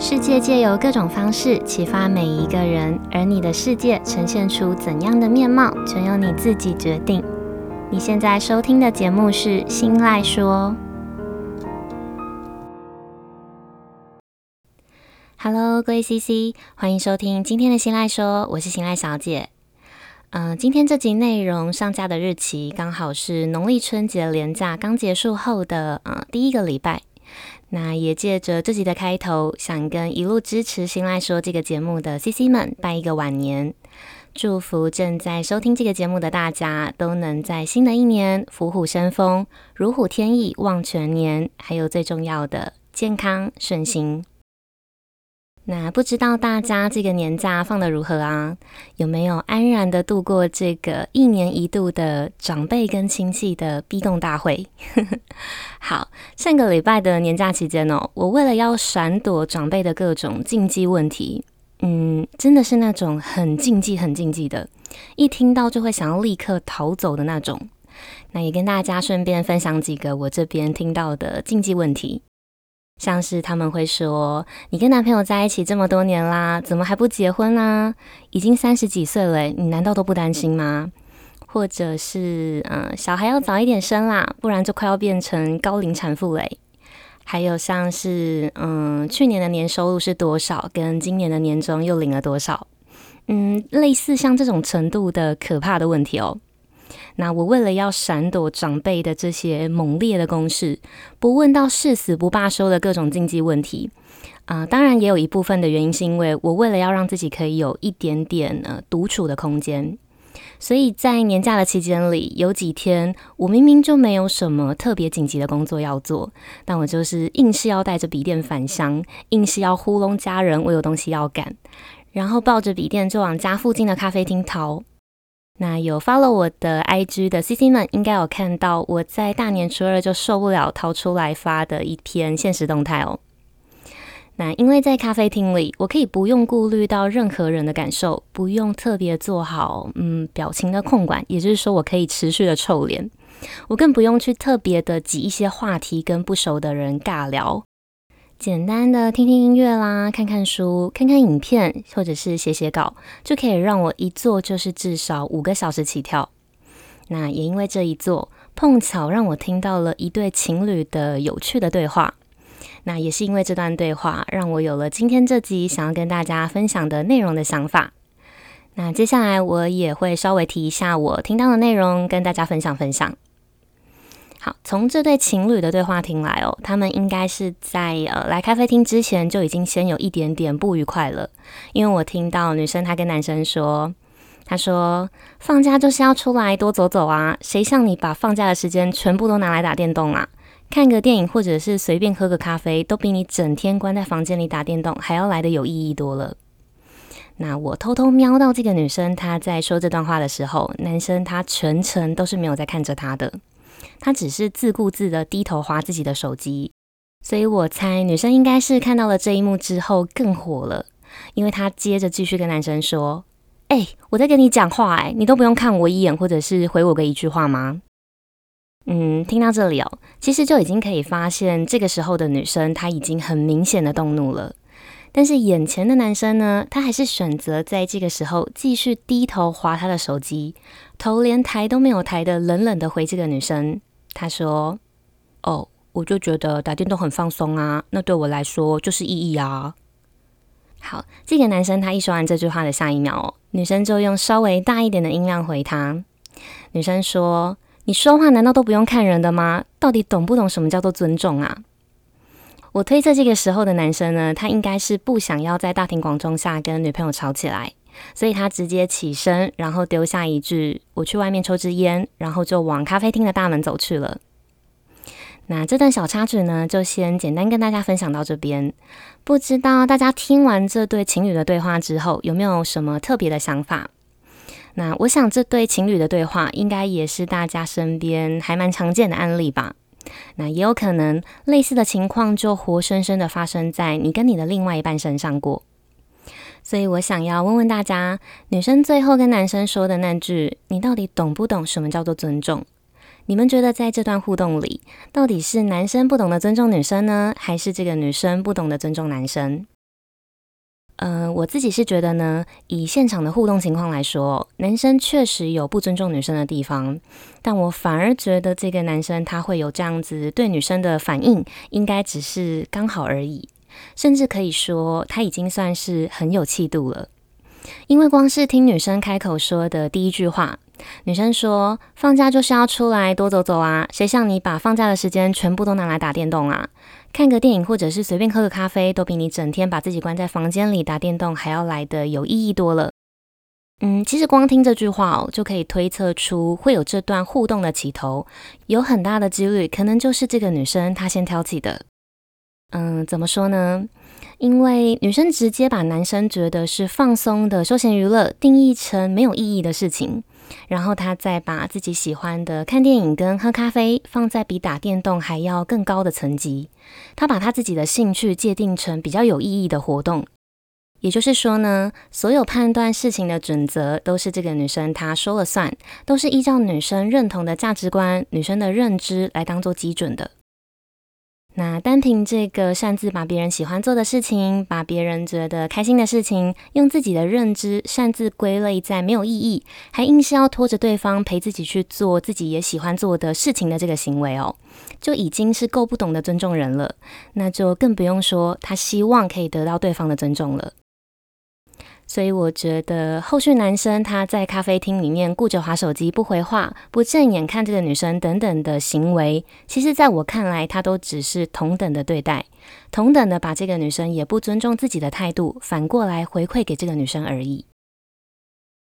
[0.00, 7.20] 世界借由各种方式启发每一个人，而你的世界呈现出怎样的面貌，全由你自己决定。
[7.90, 10.76] 你现在收听的节目是《新赖说》。
[15.36, 19.48] Hello，各位 CC，欢迎收听今天的《新赖说》，我是新赖小姐。
[20.30, 27.00] 嗯、今天这集内容上架的日期刚好是农历春节连假刚结束后的呃第一个礼拜。
[27.70, 33.74] 那也借着这集的开头，想跟一路支持《新来说》这个节目的 CC 们拜一个晚年，
[34.34, 44.24] 祝福正在收听这个节目的大家都能在新的一年虎虎生风、如虎添翼、望全年，还有最重要的健康顺心。
[45.70, 48.56] 那不知道大家这个年假放的如何啊？
[48.96, 54.66] 有没有安然的度过这个一年一度的长辈跟亲戚的逼供大会？
[55.78, 61.44] 好，上个礼拜的年假期间哦，我为了要闪躲长辈的各种禁忌问题，
[61.80, 64.66] 嗯，真的是那种很禁忌、很禁忌的，
[65.16, 67.60] 一听到就会想要立刻逃走的那种。
[68.32, 72.22] 那也跟大家顺便分享几个我这边听到的禁忌问题。
[72.98, 77.94] 像是他们会说：“你跟男朋友在一起这么多年啦，怎么还不结婚啊？
[78.30, 80.90] 已经三十几岁了，你难道都不担心吗？
[81.46, 86.58] 或者是，嗯，小孩要早一点生啦，不然就快要变成高龄产妇嘞。
[87.24, 92.66] 还有像是，嗯，去年的年收入是多少，跟今年的年终又领了多少？
[93.28, 96.38] 嗯，类似像这种程度的可怕的问题哦。”
[97.20, 100.78] 那我为了要闪躲长辈的这些猛烈的攻势，
[101.18, 103.90] 不问到誓死不罢休的各种禁忌问题，
[104.44, 109.98] 啊、当然也有一部分的原因是因为我为了要让自己可以有一点点呃独处的空间，
[110.60, 116.32] 所以在年假的期间里，有几天我明明就没有什么特别紧急的工作要做，
[116.64, 121.56] 但我就是硬是要带着笔电返乡，硬是要糊弄家人我有东西要赶，
[122.12, 124.84] 然后抱着笔电就往家附近的咖啡厅逃。
[125.60, 133.18] 那有 follow 我的 IG 的 CC 们，应该有看到我在大年初二就受不了逃出来发的一篇现实动态哦。
[134.36, 143.10] 那因为在咖啡厅里，我可以不用顾虑到任何人的感受，不用特别做好嗯表情的控管，也就是说，我可以持续的臭脸，
[143.66, 147.64] 我更不用去特别的挤一些话题跟不熟的人尬聊。
[148.38, 152.94] 简单的听听音乐啦，看看书，看看影片，或者是写写稿，
[153.24, 156.30] 就可以让我一坐就是至少五个小时起跳。
[157.08, 162.14] 那也因为这一坐，碰巧让我听到了一对情侣的有趣的对话。
[162.84, 167.92] 那也是因为这段对话，让我有了今天这集想要跟大家分享的内容的想法。
[168.74, 173.16] 那接下来我也会稍微提一下我听到的内容，跟大家分享分享。
[174.40, 181.28] 好，从这对情侣的对话听来哦，他们应该是在呃来咖啡厅之前就已经先有一点点不愉快了。
[181.72, 183.92] 因为我听到女生她跟男生说，
[184.44, 185.10] 她说
[185.40, 190.28] 放假就是要出来多走走啊，谁像你把放假的时间全部都拿来打电动啊？
[190.70, 196.36] 看个电影或者是随便喝个咖啡，都比你整天关在房间里打电动还要来的有意义多了。
[197.38, 203.32] 那我偷偷瞄到这个女生她在说这段话的时候，男生他全程都是没有在看着她的。
[204.00, 206.72] 他只是自顾自的低头划自己的手机，
[207.24, 210.86] 所以我猜女生应该是看到了这一幕之后更火了，
[211.34, 213.24] 因为她接着继续跟男生说
[213.68, 217.82] ：“哎、我在跟你讲话、欸，哎，你都不用看我一眼，或者是回我个一句话吗？”
[218.90, 224.54] 嗯，听到这里哦，其实就已经可以发现，这个时候的女生她已经很明显的动怒了，
[225.12, 230.54] 但是眼前的男生呢，他还是选择在这个时候继续低头划他的手机，
[230.96, 233.80] 头连抬都没有抬的，冷冷的回这个女生。
[234.20, 234.76] 他说
[235.44, 239.76] ：“哦，我就觉得打电动很放松啊，那对我来说就是意义啊。”
[240.82, 246.02] 好，这个男生他一说完这句话的下一秒，女生就用稍微大一点的音量回他。
[246.72, 247.56] 女生说
[247.86, 249.64] ：“你说话难道都不用看人的吗？
[249.78, 251.58] 到底懂不懂什么叫做尊重啊？”
[252.72, 257.72] 我推测这个时候的男生呢，他应该是不想要在大庭广众下跟女朋友吵起来。
[258.14, 264.18] 所以他直接起身，然后丢下一句“我去外面抽支烟”，然后就往咖啡厅的大门走去了。
[265.46, 268.72] 那这段小插曲呢，就先简单跟大家分享到这边。
[269.24, 273.88] 不知道大家听完这对情侣的对话之后，有没有什么特别的想法？
[274.74, 279.74] 那我想这对情侣的对话，应该也是大家身边还蛮常见的案例吧。
[280.36, 285.62] 那也有可能类似的情况，就活生生的发生在你跟你的另外一半身上过。
[286.68, 288.20] 所以我想要问问大家，
[288.50, 292.62] 女生最后跟男生说的那句“你到底懂不懂什么叫做尊重？”
[293.24, 299.66] 你们觉得在这段互动里，到底是男生不懂得尊重女生呢，还是这个女生不懂得尊重男生？
[300.96, 307.00] 呃，我自己是觉得呢，以现场的互动情况来说，男生确实有不尊重女生的地方，
[307.40, 313.48] 但我反而觉得这个男生他会有这样子对女生的反应，应该只是刚好而已，
[313.96, 317.08] 甚至可以说他已经算是很有气度了，
[317.86, 320.58] 因为光是听女生开口说的第一句话。
[321.04, 326.68] 女生说：“放假就是要出来多走走啊，谁像你把放假的时间全部都拿来打电动啊？
[327.12, 332.92] 看个电影或者是随便喝个咖啡，都比你整天把自己关在房间里打电动还要来的有意义多了。”
[333.82, 338.28] 嗯，其实光听这句话哦，就可以推测出会有这段互动的起头，
[338.66, 341.82] 有很大的几率可能就是这个女生她先挑起的。
[342.70, 343.86] 嗯，怎么说呢？
[344.38, 350.22] 因为女生直接把男生觉得是放松的休闲娱乐定义成没有意义的事情。
[350.66, 356.70] 然后她再把自己喜欢的看电影跟喝咖啡放在比打电动还要更高的层级，
[357.16, 360.24] 她把她自己的兴趣界定成比较有意义的活动，
[361.00, 365.74] 也就是说呢，所有判断事情的准则都是这个女生她说了算，
[366.06, 370.30] 都是依照女生认同的价值观、女生的认知来当做基准的。
[371.58, 384.54] 那单凭这个擅自把别人喜欢做的事情，把别人觉得开心的事情，用自己的认知擅自归类在没有意义，还硬是要拖着对方陪自己去做自己也喜欢做的事情的这个行为哦，
[385.00, 386.94] 就已经是够不懂得尊重人了。
[387.32, 390.72] 那就更不用说他希望可以得到对方的尊重了。
[392.08, 402.46] 所以我觉得后续男生他在咖啡厅里面顾着划手机不回话、不正眼看这个女生等等的行为，其实在我看来，他都只是同等的对待，
[402.90, 407.66] 同等的把这个女生也不尊重自己的态度反过来回馈给这个女生而已。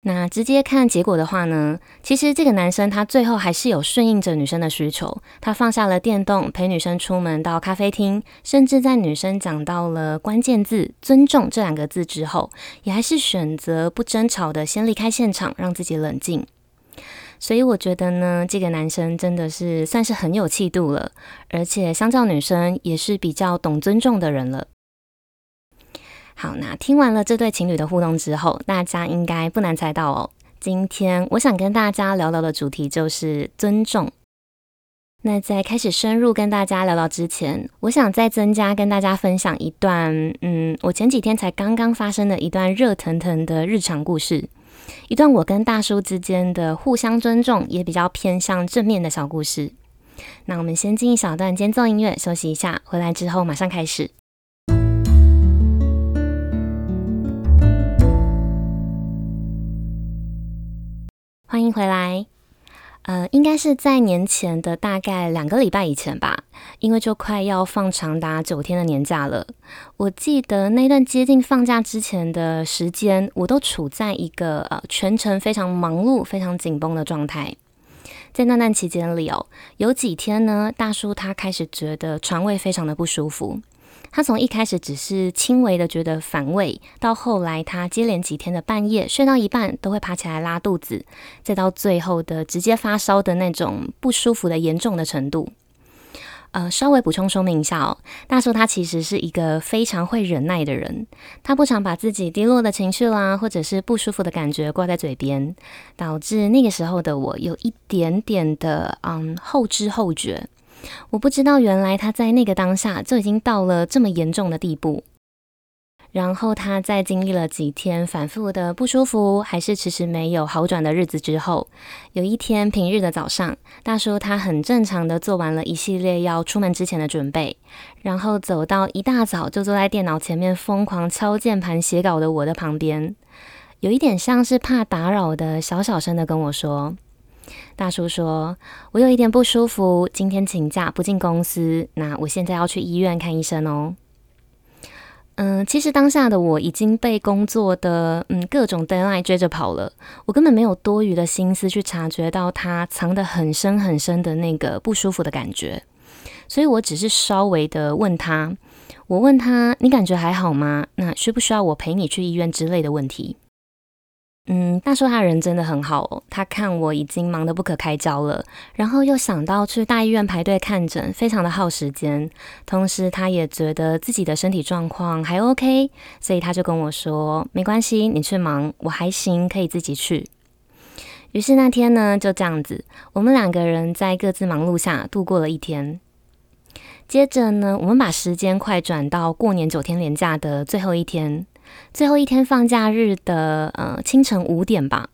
[0.08, 12.52] 那直接看结果的话呢，其实这个男生他最后还是有顺应着女生的需求，他放下了电动，陪女生出门到咖啡厅，甚至在女生讲到了关键字“尊重”这两个字之后，
[12.84, 16.46] 也还是选择不争吵的先离开现场，让自己冷静。
[17.40, 21.10] 所以我觉得呢，这个男生真的是算是很有气度了，
[21.50, 24.68] 而且相较女生也是比较懂尊重的人了。
[26.38, 30.30] 好，那听完了这对情侣的互动之后，大家应该不难猜到哦。
[30.60, 34.12] 今天我想跟大家聊聊的主题就是尊重。
[35.22, 40.12] 那在开始深入跟大家聊聊之前，我想再增加跟大家分享一段，
[40.42, 44.46] 嗯，我前几天才刚刚发生的一段热腾腾的日常故事，
[45.08, 49.72] 一段我跟大叔之间的互相尊重，也比较偏向正面的小故事。
[50.44, 54.10] 那我们先进一小段间奏音乐休息一下，回来之后马上开始。
[61.56, 62.26] 欢迎回来，
[63.04, 66.44] 呃，应该是在年前的大概两个礼拜以前吧，
[66.80, 69.46] 因为就快要放长达九天的年假了。
[69.96, 77.56] 我记得那段接近放假之前的时间，我都处在一个呃全程非常忙碌、非常紧绷的状态。
[78.34, 79.46] 在那段期间里哦，
[79.78, 83.58] 有几天呢，大叔他开始觉得肠胃非常的不舒服。
[84.10, 91.04] 他从一开始只是轻微的觉得反胃，到后来他接连几天的半夜睡到一半都会爬起来拉肚子，
[91.42, 95.48] 再到最后的直接发烧的那种不舒服的严重的程度。
[96.52, 101.06] 呃，稍微补充说明一下哦，大叔他其实是一个非常会忍耐的人，
[101.42, 105.54] 他不常把自己低落的情绪啦，或者是不舒服的感觉挂在嘴边，
[105.96, 110.48] 导致那个时候的我有一点点的嗯后知后觉。
[111.10, 115.04] 我不知道，原来他在那个当下就已经到了这么严重的地步。
[116.12, 121.68] 然后他在经历了几天反复的不舒服，还是迟迟没有好转的日子之后，
[122.12, 127.58] 有一天平日的早上，大叔他很正常的做完了一系列要出门之前的准备，
[128.00, 133.14] 然后走到一大早就坐在电脑前面疯狂敲键盘写稿的我的旁边，
[133.80, 136.96] 有一点像是怕打扰的小小声的跟我说。
[137.76, 138.56] 大叔说
[138.92, 141.88] ：“我有一点不舒服，今天请假不进公司。
[141.94, 143.94] 那我现在要去医院看医生哦。”
[145.38, 149.92] 嗯，其实当下的我已经被工作的嗯各种 deadline 追着跑了，
[150.24, 155.82] 我根本没有多余的心思去察觉到他藏得很深很深的那个不舒服的感觉，
[156.48, 158.56] 所以我只是稍微的问他
[159.08, 160.86] ：“我问他，你感觉还好吗？
[160.94, 163.36] 那需不需要我陪你去医院之类的问题？”
[164.48, 166.22] 嗯，大叔他人真的很好。
[166.30, 172.30] 他看我已经忙得不可开交了，然后又想到去大医院排队看诊，非常的耗时间。
[172.64, 180.28] 同时，他也觉得自己的身体状况还 OK，所以他就跟我说：“没关系，你去忙，我还行，可以自己去。”
[181.32, 182.84] 于是那天呢，就这样子，
[183.14, 185.98] 我们两个人在各自忙碌下度过了一天。
[187.08, 191.46] 接着呢，我们把时间快转到过年九天连假的最后一天。
[191.92, 195.08] 最后一天放假日的呃清晨五点吧。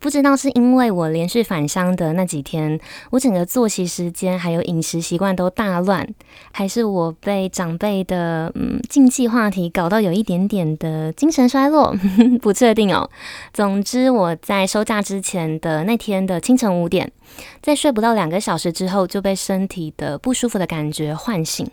[0.00, 2.78] 不知道是因为我连续返乡的那几天，
[3.10, 6.08] 我整个作息时间还有饮食习惯都大乱，
[6.52, 11.92] 还是我被长辈的嗯禁忌话题搞到有一点点的精神衰弱，
[12.40, 13.10] 不确定哦。
[13.52, 17.10] 总之，我在收假之前的那天的清晨五点，
[17.60, 21.68] 在睡不到两个小时之后，就被身体的不舒服的感觉唤醒。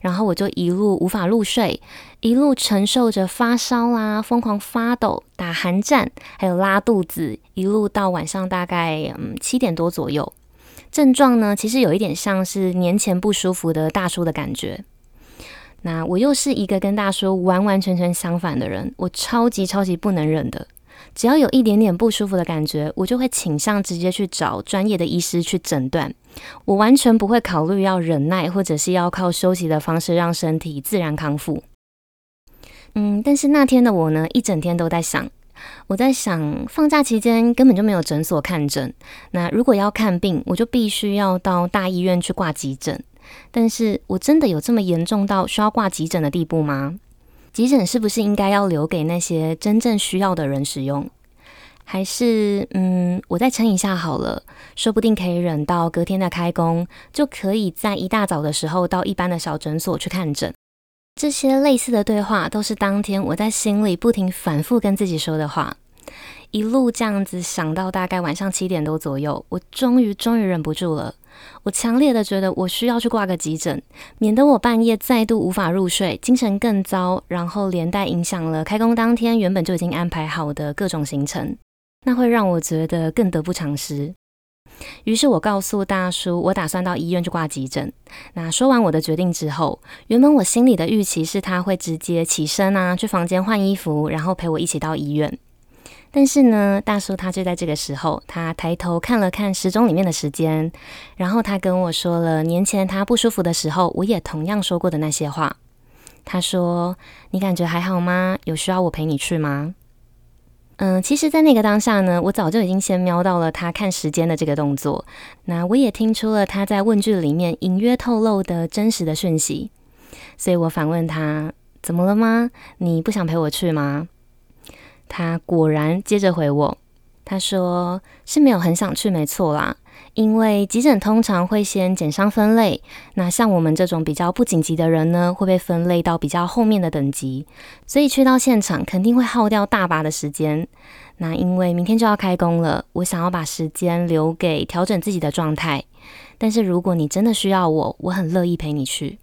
[0.00, 1.80] 然后我就一路无法入睡，
[2.20, 10.32] 一路承受着发烧啦、疯狂发抖、打寒战，还有拉肚子，一路到晚上大概嗯七点多左右。
[10.90, 14.82] 症状呢，其实有一点像是年前不舒服的大叔的感觉。
[15.82, 20.66] 那我又是一个跟大叔完完全全相反的人，我超级超级不能忍的。
[21.16, 26.12] 只要有一点点不舒服的感觉，我就会倾向直接去找专业的医师去诊断。
[26.66, 31.62] 我完全不会考虑要忍耐，或者是要靠休息的方式让身体自然康复。
[32.94, 35.26] 嗯，但是那天的我呢，一整天都在想，
[35.86, 38.92] 我在想，放假期间根本就没有诊所看诊。
[39.30, 43.02] 那如果要看病，我就必须要到大医院去挂急诊。
[43.50, 46.96] 但是我真的有这么严重到需要挂急诊的地步吗？
[47.56, 51.08] 急诊是不是应该要留给那些真正需要的人使用？
[51.84, 54.42] 还是嗯，我再撑一下好了，
[54.74, 60.52] 说不定可以忍到隔天的开工，就可以在一大早的时候到一般的小诊所去看诊。
[61.18, 65.78] 这些类似的对话都是当天我在心里不停反复跟自己说的话，
[66.50, 71.14] 一路这样子想到大概晚上七点多左右，我终于终于忍不住了。
[71.62, 73.82] 我强烈的觉得我需要去挂个急诊，
[74.18, 81.56] 免得我半夜再度无法入睡，精神更糟，然后连带影响了开工当天原本就已经安排好的各种行程，
[82.04, 84.14] 那会让我觉得更得不偿失。
[85.04, 87.90] 于是我告诉大叔，我打算到医院去挂急诊。
[88.34, 95.38] 那说完我的决定之后，原本我心里的预期是他会直接起身啊，去房间换衣服，然后陪我一起到医院。
[96.16, 100.72] 但是呢，大叔他就在这个时候，他抬头看了看时钟里面的时间，
[101.18, 105.54] 然后他跟我说了年前他不舒服的时候，我也同样说过的那些话。
[106.24, 106.96] 他说
[107.32, 108.38] ：“你感觉还好吗？
[108.44, 109.74] 有需要我陪你去吗？”
[110.80, 115.04] 嗯，其实，在那个当下呢，我早就已经先瞄到了他看时间的这个动作。
[115.44, 119.70] 那我也听出了他在问句里面隐约透露的真实的讯息，
[120.38, 121.52] 所以我反问他
[121.84, 122.50] ：“怎么了吗？
[122.78, 124.08] 你不想陪我去吗？”
[125.08, 126.78] 他果然接着回我，
[127.24, 129.76] 他说是没有很想去，没错啦，
[130.14, 132.80] 因为急诊通常会先检伤分类，
[133.14, 137.46] 那像我们这种比较不紧急的人呢，会被分类到比较后面的等级，
[137.86, 140.66] 所以去到现场肯定会耗掉大把的时间。
[141.18, 145.82] 那因为明天就要开工了，我想要把时间留给调整自己的状态，
[146.36, 149.18] 但是如果你真的需要我，我很乐意陪你去。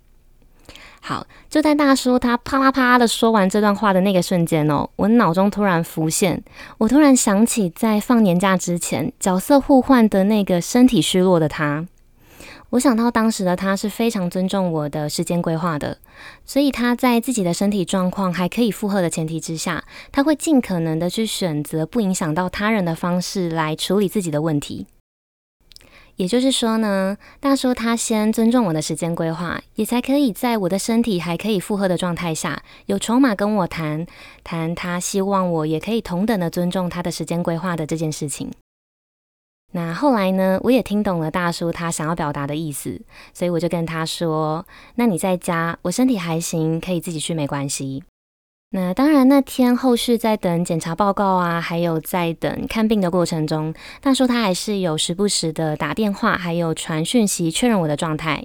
[1.06, 6.42] 好，就在大叔他啪啪啪的说完这段话的那个瞬间哦，我脑中突然浮现，
[6.78, 11.86] 我突然想起在放年假之前角色互换的那个身体虚弱的他。
[12.70, 15.98] 我想到当时的他是非常尊重我的时间规划的，
[16.46, 24.88] 所以他在自己的身体状况还可以负荷的前提之下，他会尽可能的去选择不影响到他人的方式来处理自己的问题。
[26.16, 34.06] 也就是说呢，大叔他先尊重我的时间规划，也才可以在我的身体还可以负荷的状态下，有筹码跟我谈
[34.44, 38.52] 谈他希望我也可以同等的尊重他的时间规划的这件事情。
[39.72, 43.02] 那后来呢，我也听懂了大叔他想要表达的意思，
[43.34, 44.64] 所以我就跟他说
[44.96, 48.04] ：“那你在家，我身体还行，可以自己去，没关系。”
[48.76, 58.44] 那当然，那天后续在等检查报告啊，还有在等看病的过程中，大叔他还是有时不时的打电话，还有传讯息确认我的状态。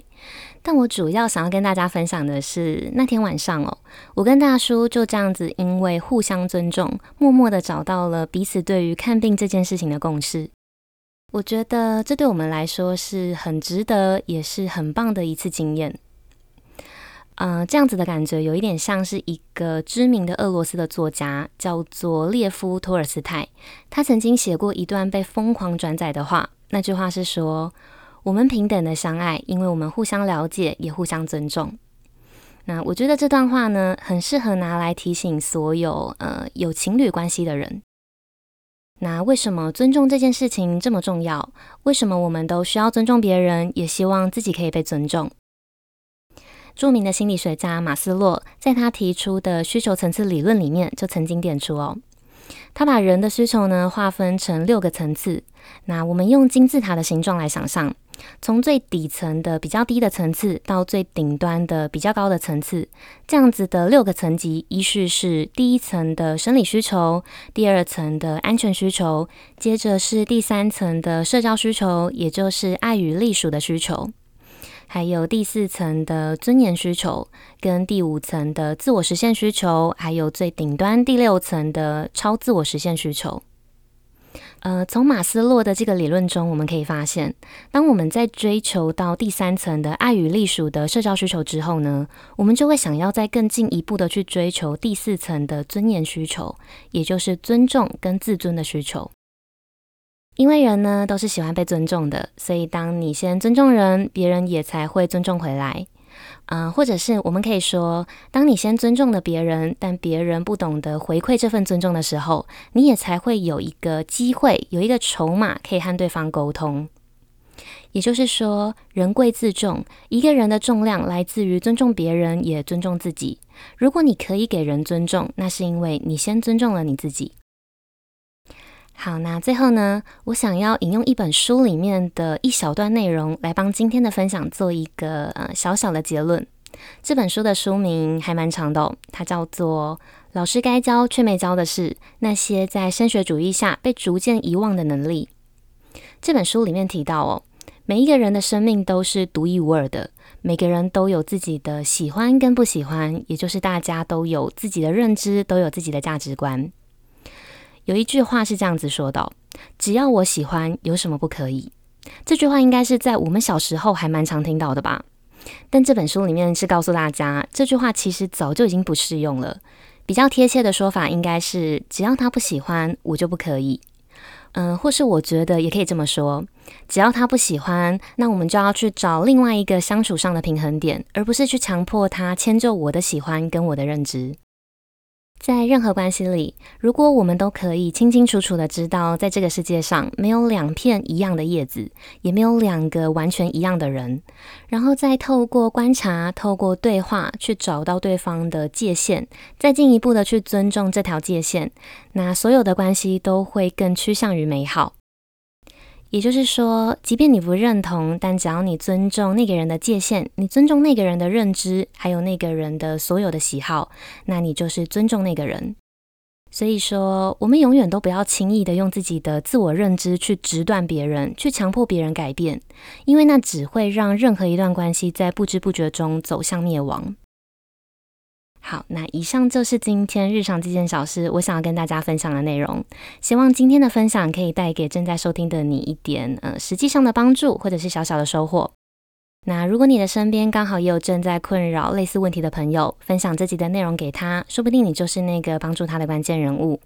[0.61, 3.75] 但我主要想要跟大家分享的是，那天晚上哦，
[4.13, 10.47] 我跟大叔就这样子，因为互相尊重，默默的找到了彼此对于看病这件事情的共识。
[11.31, 15.97] 我觉得这对我们来说是很值得，也是很棒的一次经验。
[17.39, 23.47] 呃，这样子的感觉有一点像是一个知名的俄罗斯的作家，叫做列夫·托尔斯泰。
[23.89, 27.73] 他曾经写过一段被疯狂转载的话，那句话是说
[28.23, 31.79] ：“我们平等的相爱，因为我们互相了解，也互相尊重。”
[32.67, 37.81] 那我觉得这段话呢，很适合拿来提醒所有呃有情侣关系的人。
[38.99, 41.53] 那为什么尊重这件事情这么重要？
[41.83, 45.31] 为什么我们都需要尊重别人，也希望自己可以被尊重？
[46.79, 51.97] 著名的心理学家马斯洛在他提出的需求层次理论里面，就曾经点出哦，
[52.73, 55.43] 他把人的需求呢划分成六个层次。
[55.87, 57.93] 那我们用金字塔的形状来想象，
[58.41, 62.87] 从最底层的比较低的层次到最顶端的比较高的层次，
[63.27, 67.21] 这样子的六个层级，依序是第一层的生理需求，
[67.53, 74.09] 第二层的安全需求，接着是第三层的社交需求，也就是爱与隶属的需求，
[74.91, 77.27] 还有第四层的尊严需求，
[77.61, 83.43] 跟第五层的自我实现需求，还有最顶端第六层的超自我实现需求。
[84.61, 87.35] 呃，从马斯洛的这个理论中，我们可以发现，
[87.71, 96.55] 当我们在追求到第三层的爱与隶属的社交需求之后呢，我们就会想要再更进一步的去追求第四层的尊严需求，
[96.89, 99.11] 也就是尊重跟自尊的需求。
[100.39, 105.85] 因为人呢都是喜欢被尊重的，所以当你先尊重人，别人也才会尊重回来。
[106.45, 116.87] 嗯、或者是我们可以说，当你先尊重了别人，但别人不懂得回馈这份尊重的时候，你也才会有一个机会，有一个筹码可以和对方沟通。
[117.91, 123.39] 也就是说，人贵自重，一个人的重量来自于尊重别人，也尊重自己。
[123.77, 127.33] 如果你可以给人尊重，那是因为你先尊重了你自己。
[129.01, 136.45] 好，那最后呢，我想要引用一本书里面的一小段内容，来帮今天的分享做一个呃小小的结论。
[137.01, 139.97] 这本书的书名还蛮长的哦，它叫做
[140.33, 145.29] 《老师该教却没教的是那些在升学主义下被逐渐遗忘的能力》。
[146.21, 147.43] 这本书里面提到哦，
[147.85, 150.09] 每一个人的生命都是独一无二的，
[150.41, 156.69] 每个人都有自己的喜欢跟不喜欢，也就是大家都有自己的认知，都有自己的价值观。
[157.89, 159.31] 有一句话是这样子说的
[159.79, 161.71] ：“只要我喜欢，有什么不可以？”
[162.23, 165.03] 这句话应该是在我们小时候还蛮常听到的吧？
[165.71, 169.57] 但这本书里面是告诉大家，这句话其实早就已经不适用了。
[170.05, 173.81] 比较贴切的说法应该是：“只要他不喜欢，我就不可以。”
[174.53, 176.45] 嗯，或是我觉得也可以这么说
[176.87, 184.35] ：“只要他不喜欢，那我们就要去找另外一个相处上的平衡点，而不是去强迫他迁就我的喜欢跟我的认知。”
[185.39, 191.89] 在任何关系里，如果我们都可以清清楚楚的知道，在这个世界上没有两片一样的叶子，
[192.21, 194.21] 也没有两个完全一样的人，
[194.67, 201.71] 然后再透过观察、透过对话去找到对方的界限，再进一步的去尊重这条界限，
[202.11, 204.98] 那所有的关系都会更趋向于美好。
[206.11, 213.91] 也就是说，即便你不认同，但只要你尊重那个人的界限，你尊重那个人的认知，还有那个人的所有的喜好，
[214.25, 215.75] 那你就是尊重那个人。
[216.51, 222.59] 所以说，我们永远都不要轻易的用自己的自我认知去直断别人，去强迫别人改变，
[223.05, 227.15] 因为那只会让任何一段关系在不知不觉中走向灭亡。
[228.69, 232.85] 好，那以上就是今天日常这件小事，我想要跟大家分享的内容。
[233.19, 238.69] 希望今天的分享可以带给正在收听的你一点呃实际上的帮助，或者是小小的收获。
[239.47, 246.79] 那如果你的身边刚好也有正在困扰类似问题的朋友，分享这集的内容给他，说不定你就是那个帮助他的关键人物。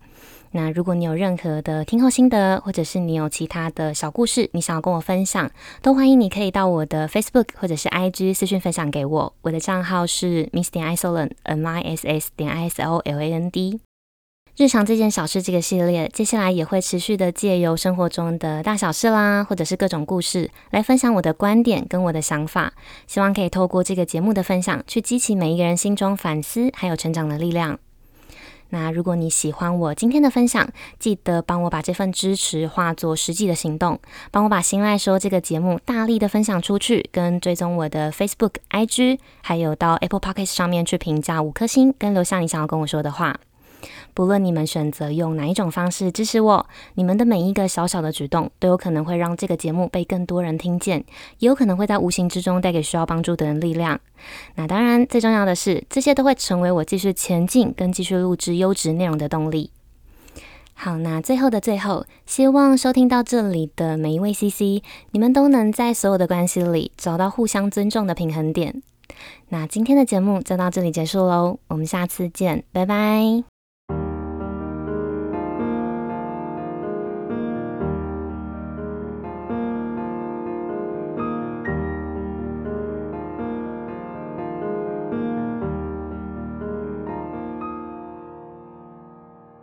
[0.56, 5.50] 那如果你有任何的听后心得，或者是你有其他的小故事，你想要跟我分享，
[5.82, 9.34] 都欢迎你可以到我的 Facebook 或者是 IG 私讯分享给我。
[9.42, 13.82] 我的账号是 Miss 点 Isoland，M I S S 点 I S O L A N D。
[14.56, 22.72] 日常这件小事这个系列，接下来也会持续的借由生活中的大小事啦，或者是各种故事，来分享我的观点跟我的想法。
[23.08, 27.80] 希望可以透过这个节目的分享，去激起每一个人心中反思还有成长的力量。
[28.74, 34.00] 那如果你喜欢我今天的分享，记得帮我把这份支持化作实际的行动，
[34.32, 43.40] 帮我把《新爱说》这个节目大力的分享出去，跟追踪我的 Facebook、IG，还有到 Apple p o c k e t 上面去评价五颗星，跟留下你想要跟我说的话。
[44.14, 46.66] 不论你们选择用哪一种方式支持我，
[46.96, 51.04] 你们的每一个小小的举动都有可能会让这个节目被更多人听见，
[51.40, 54.00] 也有可能会在无形之中带给需要帮助的人力量。
[54.56, 59.72] 那当然，最重要的是，这些都会成为我继续前进跟继续录制优质内容的动力。
[60.76, 68.82] 好，那最后的最后，希望收听到这里的每一位 CC，你们都能在所有的关系里找到互相尊重的平衡点。
[69.50, 73.53] 那今天的节目就到这里结束喽，我们下次见，拜拜。